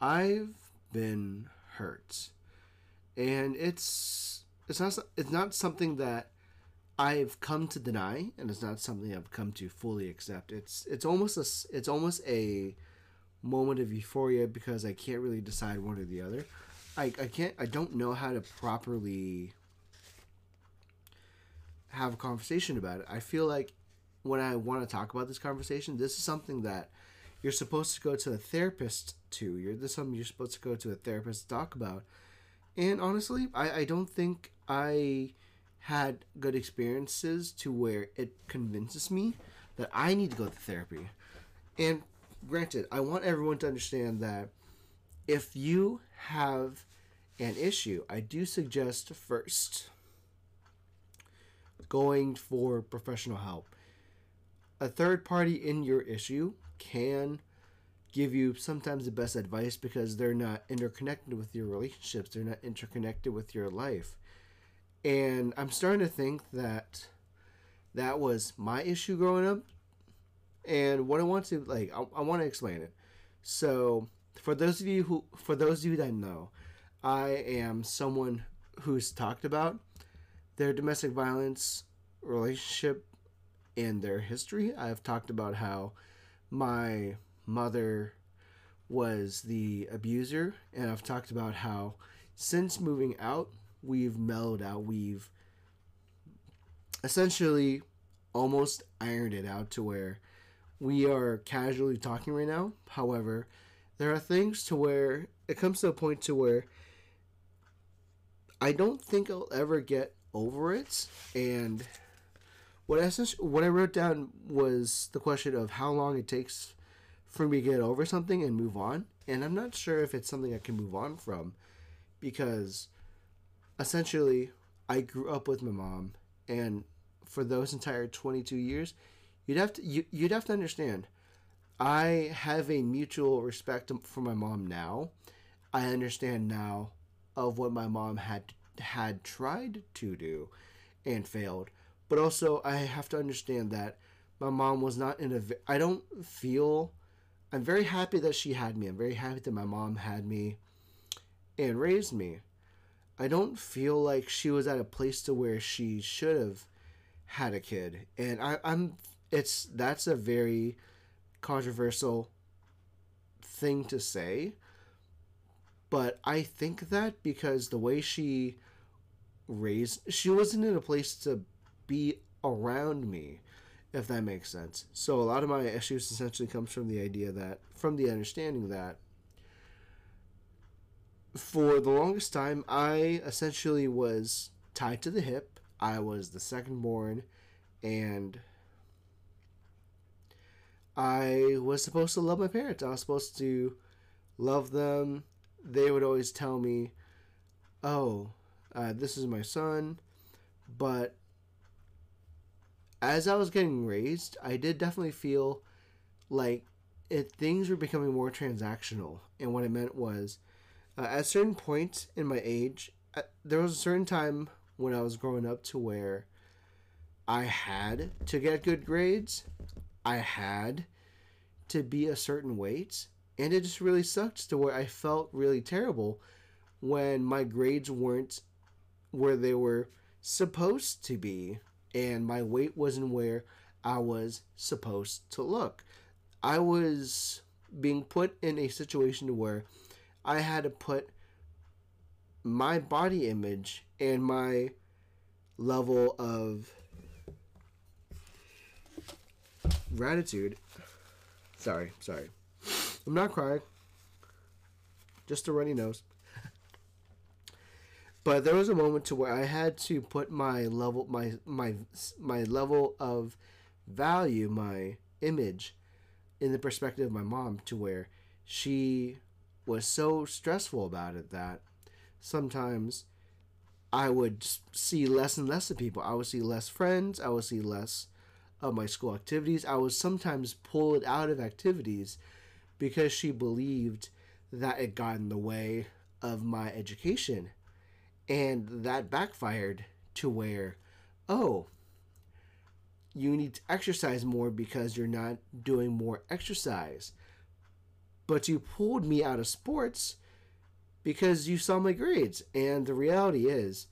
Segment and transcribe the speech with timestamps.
[0.00, 0.54] I've
[0.92, 2.30] been hurt,
[3.16, 6.30] and it's it's not it's not something that
[6.98, 10.52] I've come to deny, and it's not something I've come to fully accept.
[10.52, 12.74] It's it's almost a it's almost a
[13.42, 16.44] moment of euphoria because I can't really decide one or the other.
[16.96, 19.52] I, I can't I don't know how to properly
[21.88, 23.06] have a conversation about it.
[23.08, 23.72] I feel like
[24.22, 26.90] when I want to talk about this conversation, this is something that
[27.46, 29.56] you're supposed to go to a therapist to.
[29.56, 32.02] You're this is something you're supposed to go to a therapist to talk about.
[32.76, 35.34] And honestly, I, I don't think I
[35.78, 39.36] had good experiences to where it convinces me
[39.76, 41.08] that I need to go to therapy.
[41.78, 42.02] And
[42.48, 44.48] granted, I want everyone to understand that
[45.28, 46.82] if you have
[47.38, 49.90] an issue, I do suggest first
[51.88, 53.68] going for professional help.
[54.80, 57.40] A third party in your issue can
[58.12, 62.58] give you sometimes the best advice because they're not interconnected with your relationships, they're not
[62.62, 64.16] interconnected with your life.
[65.04, 67.06] And I'm starting to think that
[67.94, 69.60] that was my issue growing up.
[70.64, 72.92] And what I want to like I, I want to explain it.
[73.42, 76.50] So, for those of you who for those of you that know,
[77.04, 78.44] I am someone
[78.80, 79.78] who's talked about
[80.56, 81.84] their domestic violence
[82.22, 83.06] relationship
[83.76, 84.74] and their history.
[84.74, 85.92] I've talked about how
[86.56, 88.14] my mother
[88.88, 91.94] was the abuser, and I've talked about how
[92.34, 93.50] since moving out,
[93.82, 94.84] we've mellowed out.
[94.84, 95.28] We've
[97.04, 97.82] essentially
[98.32, 100.18] almost ironed it out to where
[100.80, 102.72] we are casually talking right now.
[102.88, 103.46] However,
[103.98, 106.64] there are things to where it comes to a point to where
[108.60, 111.06] I don't think I'll ever get over it.
[111.34, 111.86] And
[112.86, 116.74] what I what I wrote down was the question of how long it takes
[117.28, 119.06] for me to get over something and move on.
[119.26, 121.54] And I'm not sure if it's something I can move on from
[122.20, 122.88] because
[123.78, 124.50] essentially
[124.88, 126.12] I grew up with my mom
[126.48, 126.84] and
[127.24, 128.94] for those entire 22 years
[129.46, 131.08] you'd have to you, you'd have to understand
[131.78, 135.10] I have a mutual respect for my mom now.
[135.74, 136.92] I understand now
[137.36, 140.48] of what my mom had had tried to do
[141.04, 141.70] and failed.
[142.08, 143.98] But also I have to understand that
[144.38, 145.40] my mom was not in a
[145.70, 146.92] I don't feel
[147.52, 148.88] I'm very happy that she had me.
[148.88, 150.58] I'm very happy that my mom had me
[151.58, 152.40] and raised me.
[153.18, 156.66] I don't feel like she was at a place to where she should have
[157.26, 158.06] had a kid.
[158.18, 158.94] And I, I'm
[159.30, 160.76] it's that's a very
[161.40, 162.30] controversial
[163.42, 164.54] thing to say.
[165.90, 168.56] But I think that because the way she
[169.48, 171.42] raised she wasn't in a place to
[171.86, 173.40] be around me
[173.92, 174.84] if that makes sense.
[174.92, 178.68] So a lot of my issues essentially comes from the idea that from the understanding
[178.68, 178.96] that
[181.34, 185.58] for the longest time I essentially was tied to the hip.
[185.80, 187.22] I was the second born
[187.82, 188.38] and
[190.96, 192.82] I was supposed to love my parents.
[192.82, 193.76] I was supposed to
[194.38, 195.24] love them.
[195.62, 196.92] They would always tell me,
[197.82, 198.30] "Oh,
[198.74, 200.00] uh, this is my son,"
[200.78, 201.14] but
[203.02, 205.62] as I was getting raised, I did definitely feel
[206.30, 206.64] like
[207.10, 209.20] it, things were becoming more transactional.
[209.38, 210.38] And what it meant was,
[210.98, 214.94] uh, at a certain point in my age, uh, there was a certain time when
[214.94, 216.26] I was growing up to where
[217.28, 219.44] I had to get good grades,
[220.04, 220.86] I had
[221.68, 223.08] to be a certain weight,
[223.38, 226.20] and it just really sucked to where I felt really terrible
[226.80, 228.42] when my grades weren't
[229.10, 229.90] where they were
[230.20, 231.58] supposed to be
[231.96, 233.44] and my weight wasn't where
[233.82, 235.82] I was supposed to look.
[236.42, 237.40] I was
[237.80, 239.64] being put in a situation where
[240.22, 241.08] I had to put
[242.44, 244.70] my body image and my
[245.56, 246.70] level of
[249.96, 250.56] gratitude.
[251.56, 252.28] Sorry, sorry.
[253.06, 253.62] I'm not crying.
[255.26, 256.02] Just a runny nose.
[258.26, 261.74] But there was a moment to where I had to put my level my my
[262.18, 263.36] my level of
[263.86, 265.76] value, my image
[266.40, 268.08] in the perspective of my mom to where
[268.44, 269.18] she
[269.64, 271.60] was so stressful about it that
[272.18, 273.04] sometimes
[273.92, 276.02] I would see less and less of people.
[276.02, 277.20] I would see less friends.
[277.20, 278.08] I would see less
[278.60, 279.64] of my school activities.
[279.64, 282.18] I was sometimes pulled out of activities
[282.80, 284.08] because she believed
[284.52, 285.86] that it got in the way
[286.20, 287.50] of my education
[288.28, 289.84] and that backfired
[290.14, 290.76] to where,
[291.28, 291.66] oh,
[293.14, 297.12] you need to exercise more because you're not doing more exercise.
[298.26, 300.16] but you pulled me out of sports
[301.02, 302.42] because you saw my grades.
[302.54, 303.86] And the reality is,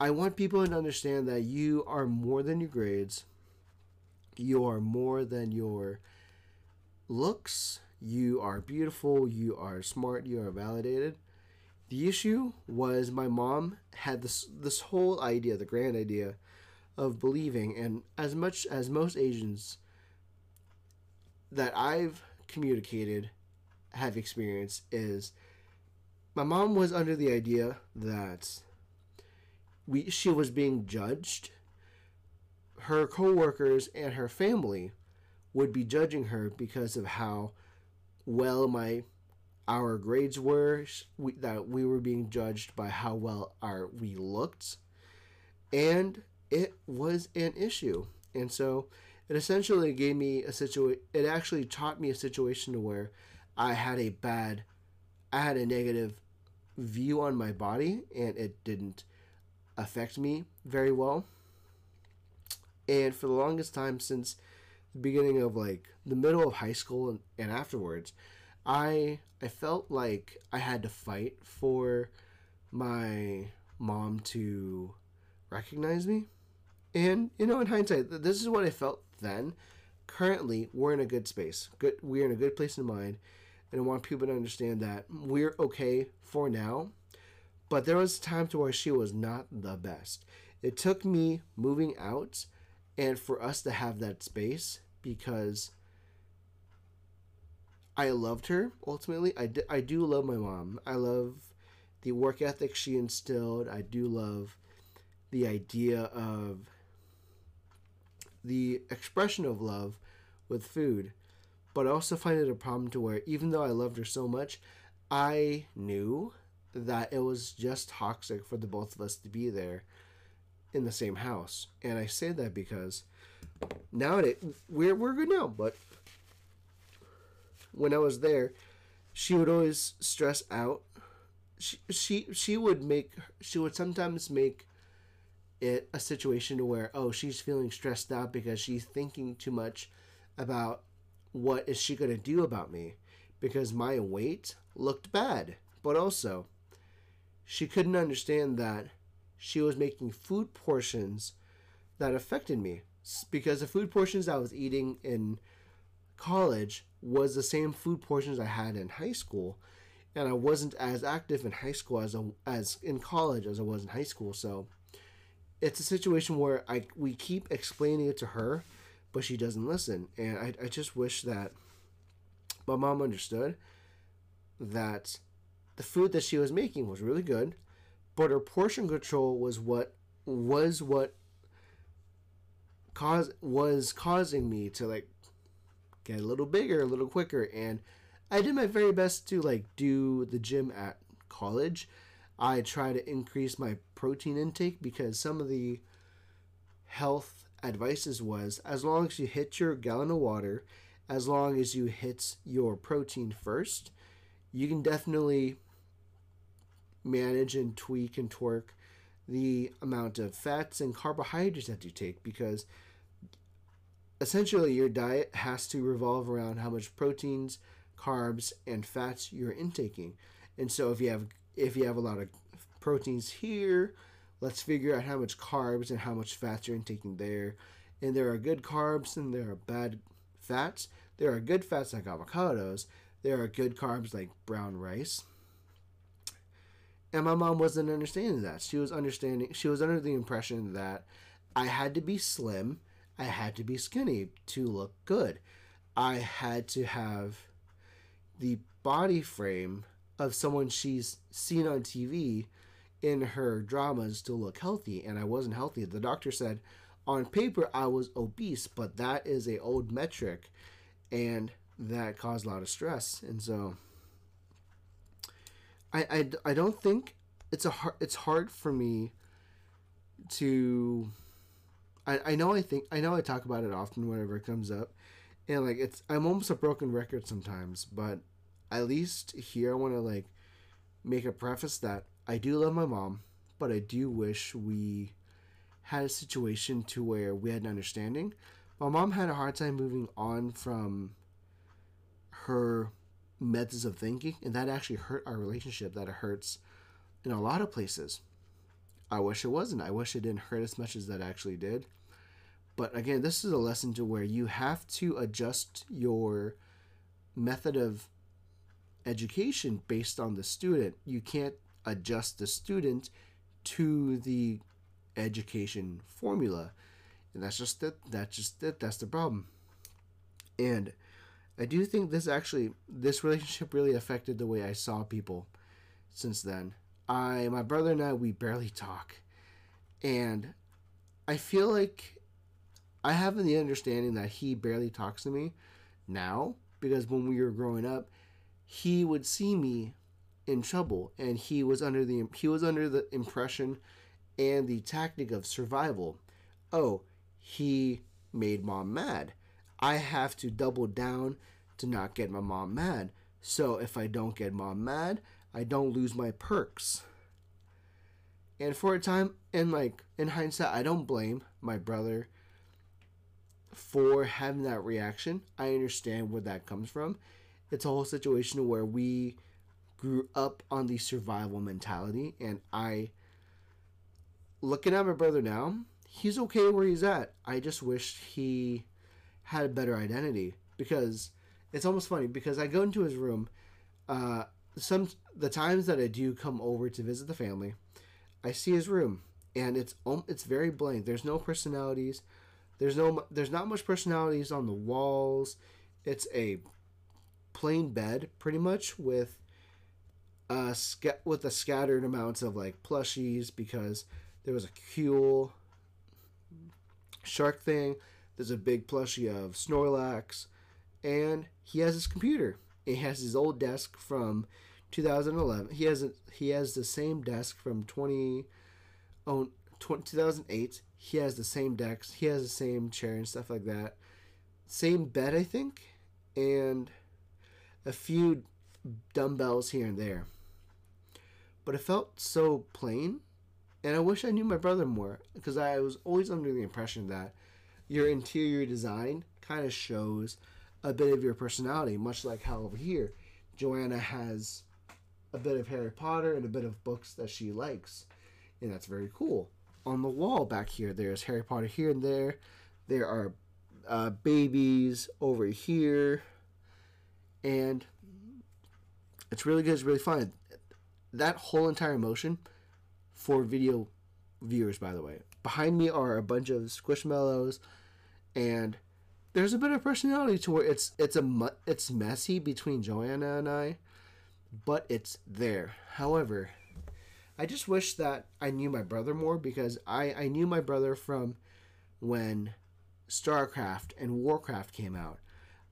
[0.00, 3.24] I want people to understand that you are more than your grades.
[4.36, 6.00] You are more than your
[7.08, 7.80] looks.
[8.00, 9.28] You are beautiful.
[9.28, 10.26] You are smart.
[10.26, 11.16] You are validated.
[11.90, 16.36] The issue was my mom had this this whole idea, the grand idea
[16.96, 19.76] of believing, and as much as most Asians
[21.50, 23.30] that I've communicated
[23.90, 25.32] have experienced is
[26.36, 28.60] my mom was under the idea that
[29.88, 31.50] we she was being judged.
[32.82, 34.92] Her coworkers and her family
[35.52, 37.50] would be judging her because of how
[38.24, 39.02] well my
[39.70, 40.84] our grades were
[41.16, 44.76] we, that we were being judged by how well our we looked
[45.72, 48.04] and it was an issue.
[48.34, 48.86] And so
[49.28, 53.12] it essentially gave me a situation it actually taught me a situation to where
[53.56, 54.64] i had a bad
[55.32, 56.14] i had a negative
[56.76, 59.04] view on my body and it didn't
[59.76, 61.24] affect me very well.
[62.88, 64.36] And for the longest time since
[64.92, 68.12] the beginning of like the middle of high school and, and afterwards
[68.70, 72.08] i i felt like i had to fight for
[72.70, 73.44] my
[73.80, 74.94] mom to
[75.50, 76.26] recognize me.
[76.94, 79.54] And you know in hindsight this is what i felt then.
[80.06, 81.68] Currently we're in a good space.
[81.80, 83.18] Good we're in a good place in mind.
[83.72, 86.90] And i want people to understand that we're okay for now.
[87.68, 90.24] But there was a time to where she was not the best.
[90.62, 92.46] It took me moving out
[92.96, 95.72] and for us to have that space because
[98.00, 99.34] I loved her ultimately.
[99.36, 100.80] I, d- I do love my mom.
[100.86, 101.34] I love
[102.00, 103.68] the work ethic she instilled.
[103.68, 104.56] I do love
[105.30, 106.60] the idea of
[108.42, 109.98] the expression of love
[110.48, 111.12] with food.
[111.74, 114.26] But I also find it a problem to where even though I loved her so
[114.26, 114.62] much,
[115.10, 116.32] I knew
[116.74, 119.82] that it was just toxic for the both of us to be there
[120.72, 121.66] in the same house.
[121.82, 123.04] And I say that because
[123.92, 124.36] nowadays
[124.70, 125.76] we're we're good now, but
[127.72, 128.52] when I was there,
[129.12, 130.82] she would always stress out.
[131.58, 134.66] She she she would make she would sometimes make
[135.60, 139.90] it a situation to where oh she's feeling stressed out because she's thinking too much
[140.38, 140.82] about
[141.32, 142.94] what is she going to do about me?
[143.40, 145.56] Because my weight looked bad.
[145.82, 146.46] But also
[147.44, 148.86] she couldn't understand that
[149.36, 151.32] she was making food portions
[151.98, 152.82] that affected me.
[153.30, 155.38] Because the food portions I was eating in
[156.16, 159.58] college was the same food portions I had in high school
[160.14, 163.62] and I wasn't as active in high school as a, as in college as I
[163.62, 164.32] was in high school.
[164.32, 164.66] So
[165.60, 168.64] it's a situation where I we keep explaining it to her
[169.12, 170.08] but she doesn't listen.
[170.16, 171.52] And I, I just wish that
[172.66, 173.56] my mom understood
[174.60, 175.18] that
[175.76, 177.54] the food that she was making was really good
[178.14, 179.94] but her portion control was what
[180.26, 181.14] was what
[182.92, 185.08] cause was causing me to like
[186.12, 187.80] get a little bigger, a little quicker, and
[188.30, 190.98] I did my very best to like do the gym at
[191.28, 191.88] college.
[192.38, 195.80] I try to increase my protein intake because some of the
[196.86, 200.64] health advices was as long as you hit your gallon of water,
[201.08, 203.90] as long as you hit your protein first,
[204.52, 205.56] you can definitely
[207.04, 208.74] manage and tweak and twerk
[209.28, 212.66] the amount of fats and carbohydrates that you take because
[214.20, 217.58] essentially your diet has to revolve around how much proteins,
[217.98, 220.14] carbs, and fats you're intaking.
[220.58, 222.28] And so if you have if you have a lot of
[222.80, 223.94] proteins here,
[224.40, 227.56] let's figure out how much carbs and how much fats you're intaking there.
[228.00, 229.98] And there are good carbs and there are bad
[230.40, 230.88] fats.
[231.18, 232.86] There are good fats like avocados.
[233.22, 235.24] There are good carbs like brown rice.
[237.12, 238.62] And my mom wasn't understanding that.
[238.62, 241.04] She was understanding she was under the impression that
[241.54, 242.78] I had to be slim,
[243.20, 245.40] I had to be skinny to look good.
[245.94, 247.36] I had to have
[248.38, 249.84] the body frame
[250.18, 252.46] of someone she's seen on TV
[253.02, 255.84] in her dramas to look healthy and I wasn't healthy.
[255.84, 256.60] The doctor said
[257.06, 260.50] on paper I was obese, but that is a old metric
[261.12, 263.22] and that caused a lot of stress.
[263.22, 263.76] And so
[265.92, 267.16] I, I, I don't think
[267.52, 269.12] it's a hard, it's hard for me
[270.30, 271.10] to
[272.10, 274.70] I, I know I think I know I talk about it often whenever it comes
[274.70, 274.92] up
[275.48, 278.20] and like it's I'm almost a broken record sometimes but
[278.70, 280.26] at least here I want to like
[281.04, 283.20] make a preface that I do love my mom
[283.58, 285.12] but I do wish we
[285.82, 288.34] had a situation to where we had an understanding
[288.80, 291.10] my mom had a hard time moving on from
[292.46, 292.90] her
[293.38, 295.94] methods of thinking, and that actually hurt our relationship.
[295.94, 296.58] That it hurts
[297.24, 298.22] in a lot of places.
[299.10, 299.82] I wish it wasn't.
[299.82, 301.86] I wish it didn't hurt as much as that actually did.
[302.80, 306.56] But again, this is a lesson to where you have to adjust your
[307.36, 308.08] method of
[309.04, 310.96] education based on the student.
[311.04, 313.10] You can't adjust the student
[313.64, 314.60] to the
[315.14, 316.72] education formula.
[317.34, 317.98] And that's just it.
[318.10, 318.80] That's just it.
[318.80, 319.48] That's the problem.
[320.58, 320.94] And
[321.58, 325.46] I do think this actually this relationship really affected the way I saw people
[326.14, 326.72] since then.
[327.10, 329.20] I my brother and I we barely talk.
[330.02, 330.54] And
[331.28, 332.19] I feel like
[333.02, 335.52] I have the understanding that he barely talks to me
[336.06, 338.10] now because when we were growing up,
[338.66, 339.94] he would see me
[340.46, 343.78] in trouble and he was under the he was under the impression
[344.38, 346.18] and the tactic of survival.
[346.72, 347.02] Oh,
[347.38, 348.02] he
[348.32, 349.32] made mom mad.
[349.80, 351.36] I have to double down
[351.78, 353.10] to not get my mom mad.
[353.40, 355.20] So if I don't get mom mad,
[355.54, 357.02] I don't lose my perks.
[358.58, 362.28] And for a time, and like in hindsight, I don't blame my brother
[363.72, 365.42] for having that reaction.
[365.58, 367.18] I understand where that comes from.
[367.70, 369.36] It's a whole situation where we
[369.96, 373.10] grew up on the survival mentality, and I,
[374.60, 375.76] looking at my brother now,
[376.08, 377.32] he's okay where he's at.
[377.44, 378.84] I just wish he
[379.44, 381.30] had a better identity because
[381.72, 383.48] it's almost funny because I go into his room.
[384.08, 384.44] Uh,
[384.76, 387.74] some the times that I do come over to visit the family,
[388.42, 389.22] I see his room
[389.54, 389.94] and it's
[390.28, 391.06] it's very blank.
[391.06, 392.22] There's no personalities.
[392.80, 395.56] There's no there's not much personalities on the walls.
[396.04, 396.58] It's a
[397.52, 399.38] plain bed pretty much with
[400.48, 404.06] uh sca- with a scattered amounts of like plushies because
[404.44, 405.52] there was a cool
[407.22, 407.96] shark thing.
[408.36, 410.46] There's a big plushie of Snorlax,
[411.04, 412.56] and he has his computer.
[412.86, 414.46] He has his old desk from
[414.90, 415.74] 2011.
[415.74, 418.46] He has a, he has the same desk from 20
[419.26, 423.64] oh, 2008 he has the same decks, he has the same chair and stuff like
[423.64, 423.94] that.
[424.66, 425.80] Same bed, I think,
[426.36, 426.90] and
[427.86, 428.42] a few
[429.14, 430.26] dumbbells here and there.
[431.64, 433.20] But it felt so plain,
[433.82, 437.08] and I wish I knew my brother more because I was always under the impression
[437.08, 437.32] that
[437.88, 440.36] your interior design kind of shows
[440.84, 443.14] a bit of your personality, much like how over here
[443.56, 444.64] Joanna has
[445.32, 448.04] a bit of Harry Potter and a bit of books that she likes,
[448.60, 449.48] and that's very cool
[449.86, 450.92] on the wall back here.
[450.92, 452.38] There's Harry Potter here and there.
[452.88, 453.32] There are
[453.88, 456.22] uh, babies over here,
[457.42, 457.84] and
[459.30, 459.72] it's really good.
[459.72, 460.32] It's really fun.
[461.12, 462.38] That whole entire motion
[463.12, 463.88] for video
[464.42, 465.20] viewers, by the way.
[465.42, 467.58] Behind me are a bunch of squishmallows,
[468.34, 468.76] and
[469.32, 473.48] there's a bit of personality to where it's it's a it's messy between Joanna and
[473.48, 473.76] I,
[474.64, 475.74] but it's there.
[475.94, 476.50] However,
[477.40, 480.94] I just wish that I knew my brother more because I, I knew my brother
[480.94, 481.36] from
[481.98, 482.52] when
[483.08, 485.20] StarCraft and Warcraft came out.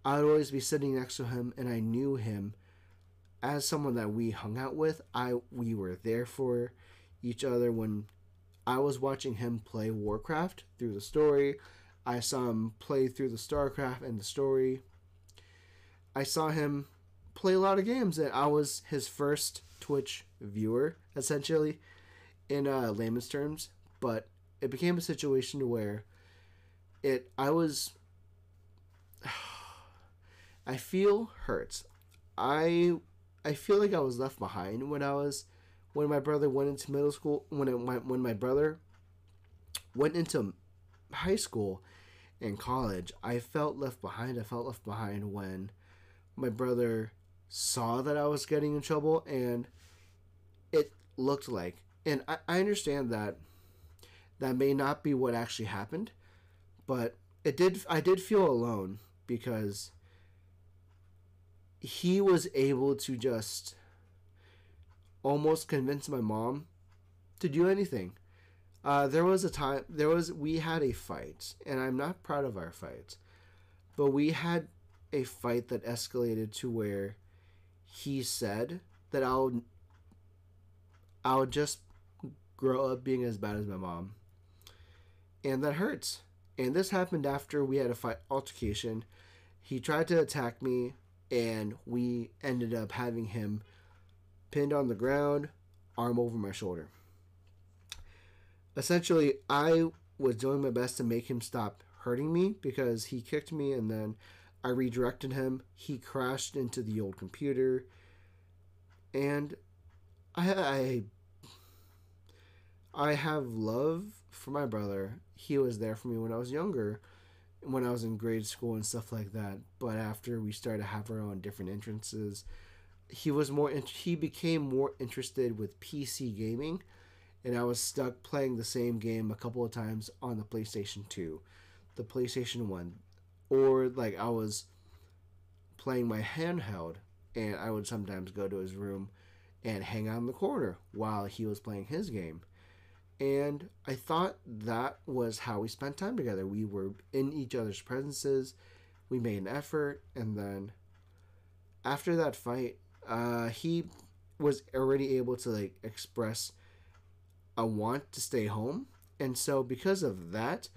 [0.02, 2.54] I would always be sitting next to him and I knew him
[3.42, 5.02] as someone that we hung out with.
[5.12, 6.72] I we were there for
[7.22, 8.06] each other when
[8.66, 11.56] I was watching him play Warcraft through the story.
[12.06, 14.80] I saw him play through the StarCraft and the story.
[16.16, 16.86] I saw him
[17.34, 21.80] play a lot of games and I was his first Twitch viewer essentially,
[22.48, 23.68] in uh, layman's terms.
[24.00, 24.28] But
[24.60, 26.04] it became a situation where
[27.02, 27.92] it I was
[30.66, 31.82] I feel hurt.
[32.36, 32.94] I
[33.44, 35.44] I feel like I was left behind when I was
[35.92, 38.78] when my brother went into middle school when it, my, when my brother
[39.94, 40.54] went into
[41.12, 41.82] high school
[42.40, 43.12] and college.
[43.22, 44.38] I felt left behind.
[44.38, 45.70] I felt left behind when
[46.36, 47.12] my brother
[47.48, 49.66] saw that I was getting in trouble and
[51.18, 51.82] looked like.
[52.06, 53.36] And I, I understand that
[54.38, 56.12] that may not be what actually happened,
[56.86, 59.90] but it did I did feel alone because
[61.80, 63.74] he was able to just
[65.22, 66.66] almost convince my mom
[67.40, 68.12] to do anything.
[68.84, 72.44] Uh, there was a time there was we had a fight, and I'm not proud
[72.44, 73.16] of our fight,
[73.96, 74.68] but we had
[75.12, 77.16] a fight that escalated to where
[77.84, 79.62] he said that I'll
[81.28, 81.80] I would just
[82.56, 84.14] grow up being as bad as my mom.
[85.44, 86.22] And that hurts.
[86.56, 89.04] And this happened after we had a fight altercation.
[89.60, 90.94] He tried to attack me,
[91.30, 93.60] and we ended up having him
[94.50, 95.50] pinned on the ground,
[95.98, 96.88] arm over my shoulder.
[98.74, 103.52] Essentially, I was doing my best to make him stop hurting me because he kicked
[103.52, 104.16] me, and then
[104.64, 105.60] I redirected him.
[105.74, 107.84] He crashed into the old computer,
[109.12, 109.56] and
[110.34, 111.02] I I
[112.94, 115.20] I have love for my brother.
[115.34, 117.00] He was there for me when I was younger,
[117.60, 119.58] when I was in grade school and stuff like that.
[119.78, 122.44] But after we started to have our own different entrances,
[123.08, 123.70] he was more.
[123.70, 126.82] He became more interested with PC gaming,
[127.44, 131.08] and I was stuck playing the same game a couple of times on the PlayStation
[131.08, 131.40] Two,
[131.96, 132.94] the PlayStation One,
[133.50, 134.64] or like I was
[135.76, 136.96] playing my handheld,
[137.34, 139.10] and I would sometimes go to his room
[139.64, 142.42] and hang out in the corner while he was playing his game
[143.20, 146.46] and I thought that was how we spent time together.
[146.46, 148.54] We were in each other's presences,
[149.08, 150.72] we made an effort, and then
[151.84, 153.84] after that fight, uh, he
[154.38, 156.52] was already able to like express
[157.56, 158.86] a want to stay home,
[159.18, 160.68] and so because of that,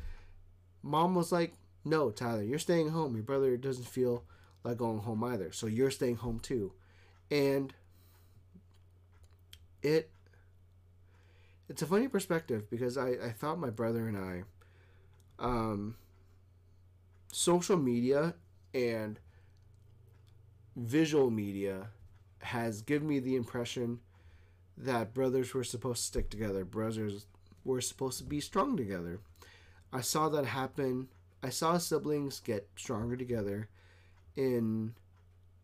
[0.84, 1.54] mom was like,
[1.86, 3.16] "No, Tyler, you're staying home.
[3.16, 4.26] Your brother doesn't feel
[4.64, 6.74] like going home either, so you're staying home too,"
[7.32, 7.74] and
[9.82, 10.10] it
[11.72, 14.44] it's a funny perspective because I, I thought my brother and I,
[15.40, 15.96] um,
[17.32, 18.34] social media
[18.74, 19.18] and
[20.76, 21.88] visual media
[22.40, 24.02] has given me the impression
[24.78, 26.66] that brothers were supposed to stick together.
[26.66, 27.26] Brothers
[27.64, 29.22] were supposed to be strong together.
[29.94, 31.08] I saw that happen.
[31.42, 33.70] I saw siblings get stronger together
[34.36, 34.94] in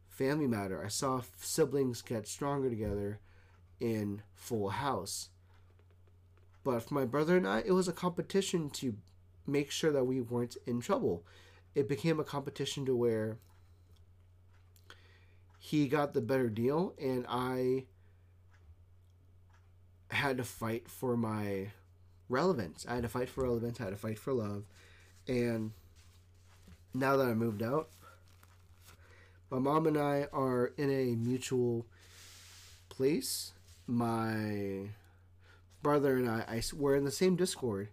[0.08, 0.82] Family Matter.
[0.82, 3.20] I saw siblings get stronger together
[3.82, 5.28] in Full House.
[6.68, 8.98] But for my brother and I, it was a competition to
[9.48, 11.24] make sure that we weren't in trouble.
[11.76, 13.38] It became a competition to where
[15.60, 17.86] he got the better deal and I
[20.12, 21.72] had to fight for my
[22.28, 22.86] relevance.
[22.86, 24.66] I had to fight for relevance, I had to fight for love.
[25.26, 25.72] And
[26.94, 27.88] now that I moved out,
[29.50, 31.86] my mom and I are in a mutual
[32.90, 33.54] place.
[33.88, 34.90] My
[35.82, 37.90] brother and I, I we're in the same Discord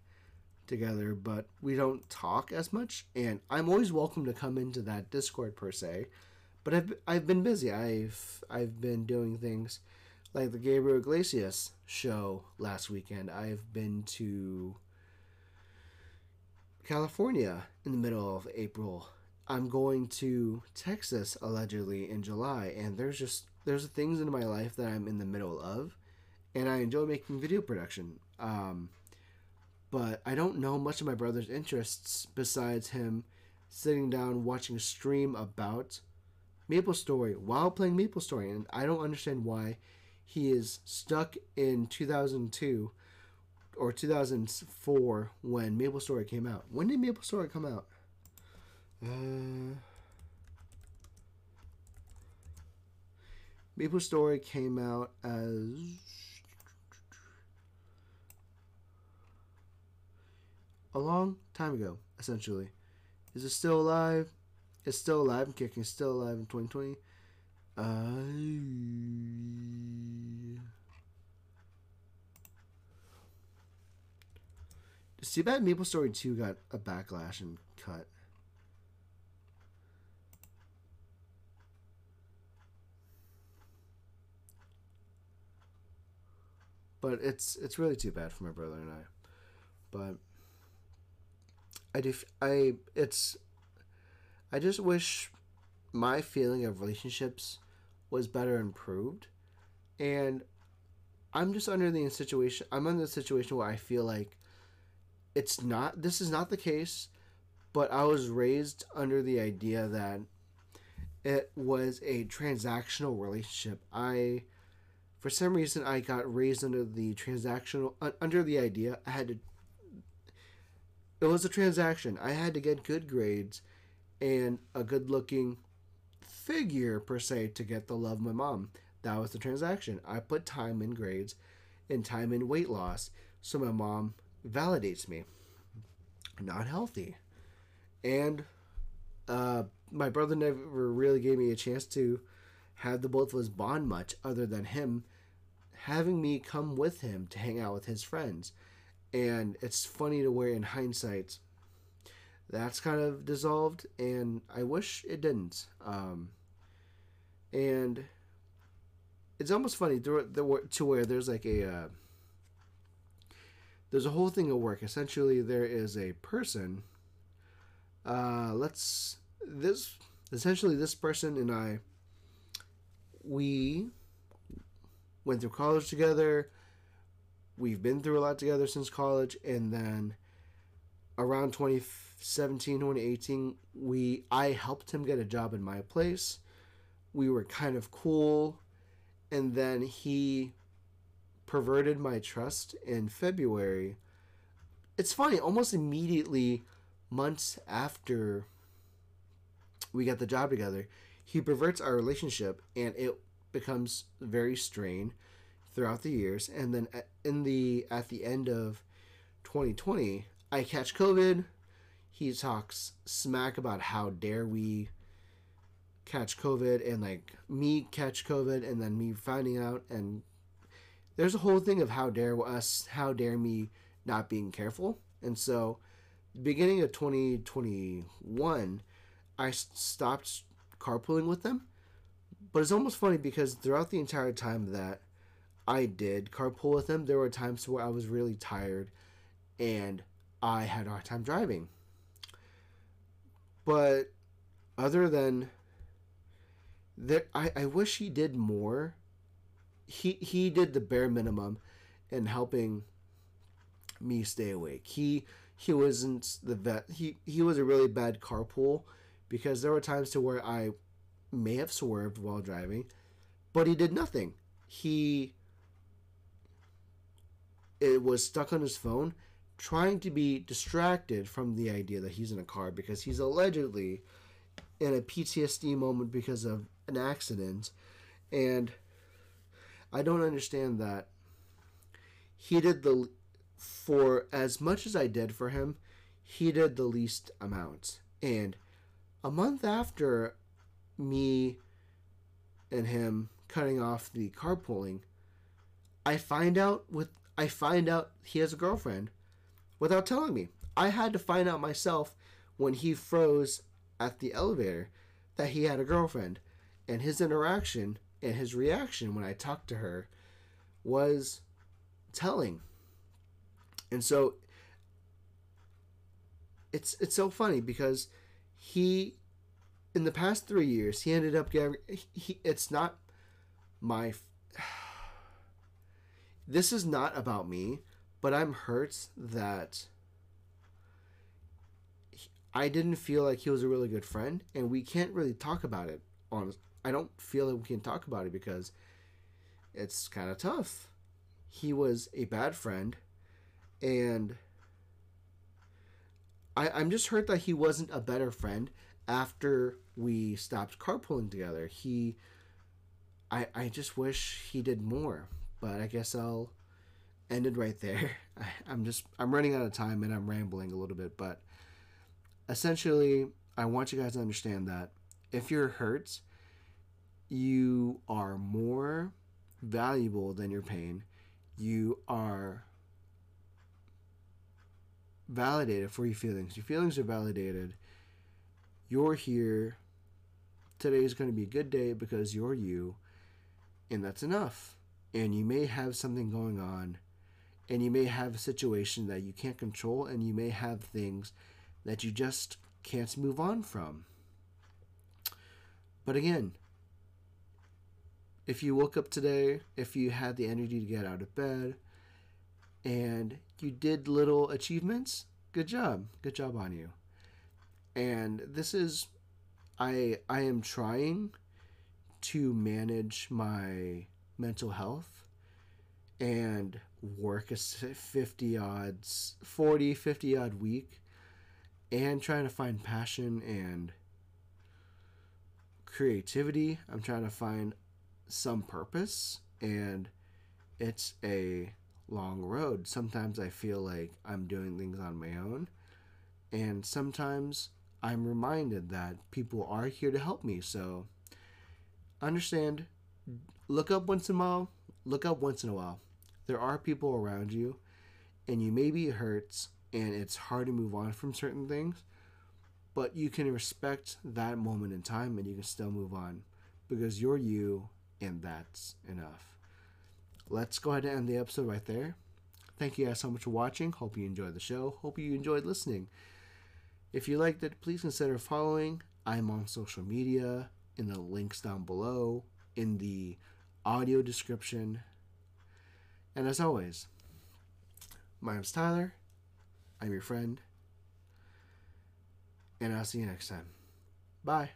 [0.67, 3.07] together, but we don't talk as much.
[3.15, 6.07] And I'm always welcome to come into that Discord per se,
[6.63, 7.73] but I've I've been busy.
[7.73, 9.81] I've I've been doing things
[10.33, 13.31] like the Gabriel Iglesias show last weekend.
[13.31, 14.75] I've been to
[16.85, 19.09] California in the middle of April.
[19.47, 24.77] I'm going to Texas allegedly in July, and there's just there's things in my life
[24.77, 25.97] that I'm in the middle of
[26.55, 28.21] and I enjoy making video production.
[28.39, 28.89] Um,
[29.91, 33.25] but I don't know much of my brother's interests besides him
[33.69, 36.01] sitting down watching a stream about
[36.69, 39.77] Maple Story while playing Maple Story, and I don't understand why
[40.25, 42.91] he is stuck in 2002
[43.77, 46.65] or 2004 when Maple Story came out.
[46.71, 47.87] When did Maple Story come out?
[49.05, 49.75] Uh,
[53.77, 56.34] Maple Story came out as
[60.95, 62.69] a long time ago, essentially.
[63.35, 64.31] Is it still alive?
[64.85, 65.83] It's still alive and kicking.
[65.85, 66.97] Still alive in 2020.
[67.77, 67.81] Uh,
[75.19, 78.07] it's too bad Maple Story 2 got a backlash and cut.
[87.01, 89.03] But it's it's really too bad for my brother and I.
[89.91, 90.17] But
[91.95, 93.37] I def- I it's
[94.53, 95.31] I just wish
[95.93, 97.59] my feeling of relationships
[98.11, 99.29] was better improved
[99.99, 100.43] and
[101.33, 104.37] I'm just under the situation I'm under the situation where I feel like
[105.35, 107.09] it's not this is not the case
[107.73, 110.21] but I was raised under the idea that
[111.25, 113.81] it was a transactional relationship.
[113.93, 114.45] I
[115.19, 119.39] for some reason I got raised under the transactional under the idea I had to
[121.25, 122.19] it was a transaction.
[122.23, 123.63] I had to get good grades
[124.21, 125.59] and a good looking
[126.21, 128.71] figure, per se, to get the love of my mom.
[129.03, 130.01] That was the transaction.
[130.07, 131.35] I put time in grades
[131.91, 133.11] and time in weight loss
[133.43, 134.15] so my mom
[134.49, 135.25] validates me.
[136.41, 137.17] Not healthy.
[138.03, 138.45] And
[139.29, 140.59] uh, my brother never
[140.93, 142.21] really gave me a chance to
[142.77, 145.05] have the both of us bond much other than him
[145.85, 148.53] having me come with him to hang out with his friends
[149.15, 151.39] and it's funny to where in hindsight
[152.51, 156.29] that's kind of dissolved and i wish it didn't um,
[157.53, 158.05] and
[159.39, 161.89] it's almost funny to where there's like a uh,
[163.91, 166.83] there's a whole thing at work essentially there is a person
[168.05, 169.97] uh, let's this
[170.33, 171.79] essentially this person and I
[173.23, 173.87] we
[175.25, 176.51] went through college together.
[177.57, 180.17] We've been through a lot together since college and then
[181.17, 186.41] around 2017 2018 we I helped him get a job in my place.
[187.13, 188.59] We were kind of cool
[189.31, 190.55] and then he
[191.47, 193.97] perverted my trust in February.
[194.99, 196.65] It's funny, almost immediately
[197.11, 198.47] months after
[199.93, 200.89] we got the job together,
[201.25, 203.15] he perverts our relationship and it
[203.53, 205.15] becomes very strained
[205.75, 206.49] throughout the years.
[206.49, 208.83] And then uh, in the at the end of
[209.45, 211.45] 2020 i catch covid.
[212.11, 214.89] He talks smack about how dare we
[216.05, 219.83] catch covid and like me catch covid and then me finding out.
[219.91, 220.23] And
[221.17, 223.71] there's a whole thing of how dare us how dare me
[224.07, 224.99] not being careful.
[225.23, 225.79] And so
[226.43, 228.83] beginning of 2021
[229.39, 230.43] i stopped
[230.79, 231.67] carpooling with them.
[232.53, 235.01] But it's almost funny because throughout the entire time that
[235.67, 238.91] I did carpool with them, there were times where I was really tired
[239.59, 240.03] and
[240.43, 241.69] I had a hard time driving.
[243.65, 244.13] But
[244.77, 245.51] other than
[246.99, 248.95] that, I, I wish he did more.
[249.87, 251.59] He he did the bare minimum
[252.11, 252.85] in helping
[254.01, 254.87] me stay awake.
[254.87, 255.25] He
[255.57, 256.85] he wasn't the vet.
[256.91, 258.83] He he was a really bad carpool
[259.29, 260.71] because there were times to where I
[261.33, 262.85] may have swerved while driving,
[263.53, 264.35] but he did nothing.
[264.67, 265.35] He
[267.93, 269.15] it was stuck on his phone
[269.57, 274.03] trying to be distracted from the idea that he's in a car because he's allegedly
[274.81, 277.71] in a PTSD moment because of an accident
[278.33, 278.73] and
[279.93, 281.07] I don't understand that
[282.37, 283.09] he did the
[283.57, 285.77] for as much as I did for him,
[286.25, 288.01] he did the least amount.
[288.23, 288.57] And
[289.23, 290.35] a month after
[290.99, 291.59] me
[292.71, 295.01] and him cutting off the carpooling,
[296.05, 299.11] I find out with I find out he has a girlfriend
[299.79, 300.49] without telling me.
[300.77, 302.17] I had to find out myself
[302.57, 303.63] when he froze
[304.01, 304.91] at the elevator
[305.37, 306.41] that he had a girlfriend
[306.89, 310.09] and his interaction and his reaction when I talked to her
[310.83, 311.41] was
[312.13, 312.61] telling.
[313.91, 314.35] And so
[316.73, 318.09] it's it's so funny because
[318.57, 319.15] he
[319.95, 321.77] in the past three years he ended up getting
[322.13, 322.97] he, it's not
[323.81, 324.13] my
[326.47, 327.81] this is not about me
[328.21, 329.87] but i'm hurt that
[332.53, 335.65] i didn't feel like he was a really good friend and we can't really talk
[335.65, 336.53] about it on
[336.85, 338.73] i don't feel that we can talk about it because
[339.75, 340.89] it's kind of tough
[341.49, 342.97] he was a bad friend
[343.83, 344.37] and
[346.57, 348.71] I, I'm just hurt that he wasn't a better friend
[349.09, 351.67] after we stopped carpooling together.
[351.67, 352.17] He,
[353.31, 355.29] I, I just wish he did more,
[355.65, 356.51] but I guess I'll
[357.31, 358.11] end it right there.
[358.39, 361.41] I, I'm just, I'm running out of time and I'm rambling a little bit, but
[362.51, 364.91] essentially, I want you guys to understand that
[365.33, 366.21] if you're hurt,
[367.31, 369.13] you are more
[369.63, 371.03] valuable than your pain.
[371.57, 372.67] You are
[375.31, 376.59] validated for your feelings.
[376.59, 377.73] Your feelings are validated.
[378.91, 379.79] You're here.
[380.79, 382.97] Today is going to be a good day because you're you,
[383.91, 384.74] and that's enough.
[385.15, 386.99] And you may have something going on,
[387.69, 391.33] and you may have a situation that you can't control, and you may have things
[391.85, 394.05] that you just can't move on from.
[396.05, 396.53] But again,
[398.47, 401.77] if you woke up today, if you had the energy to get out of bed,
[402.85, 406.07] and you did little achievements, good job.
[406.21, 406.91] Good job on you.
[407.97, 409.07] And this is
[409.79, 411.31] I I am trying
[412.23, 414.07] to manage my
[414.39, 415.25] mental health
[416.21, 416.81] and
[417.19, 421.01] work a 50 odds 40 50 odd week
[421.93, 423.93] and trying to find passion and
[425.87, 427.75] creativity i'm trying to find
[428.27, 430.09] some purpose and
[430.81, 431.73] it's a
[432.09, 432.87] long road.
[432.87, 435.69] Sometimes I feel like I'm doing things on my own,
[436.53, 437.71] and sometimes
[438.03, 440.61] I'm reminded that people are here to help me.
[440.61, 441.07] So
[442.21, 442.87] understand,
[443.69, 444.71] look up once in a while,
[445.05, 446.01] look up once in a while.
[446.47, 447.77] There are people around you,
[448.49, 452.03] and you maybe it hurts and it's hard to move on from certain things,
[452.95, 456.43] but you can respect that moment in time and you can still move on
[456.89, 457.89] because you're you
[458.21, 459.55] and that's enough
[460.49, 462.17] let's go ahead and end the episode right there.
[462.79, 463.93] Thank you guys so much for watching.
[463.93, 464.99] Hope you enjoyed the show.
[465.03, 466.09] Hope you enjoyed listening.
[467.13, 471.85] If you liked it, please consider following, I'm on social media in the links down
[471.85, 472.45] below,
[472.77, 473.37] in the
[473.85, 475.01] audio description.
[476.35, 477.07] And as always,
[478.41, 479.15] my name's Tyler.
[480.01, 480.61] I'm your friend.
[482.81, 483.67] And I'll see you next time.
[484.45, 484.71] Bye.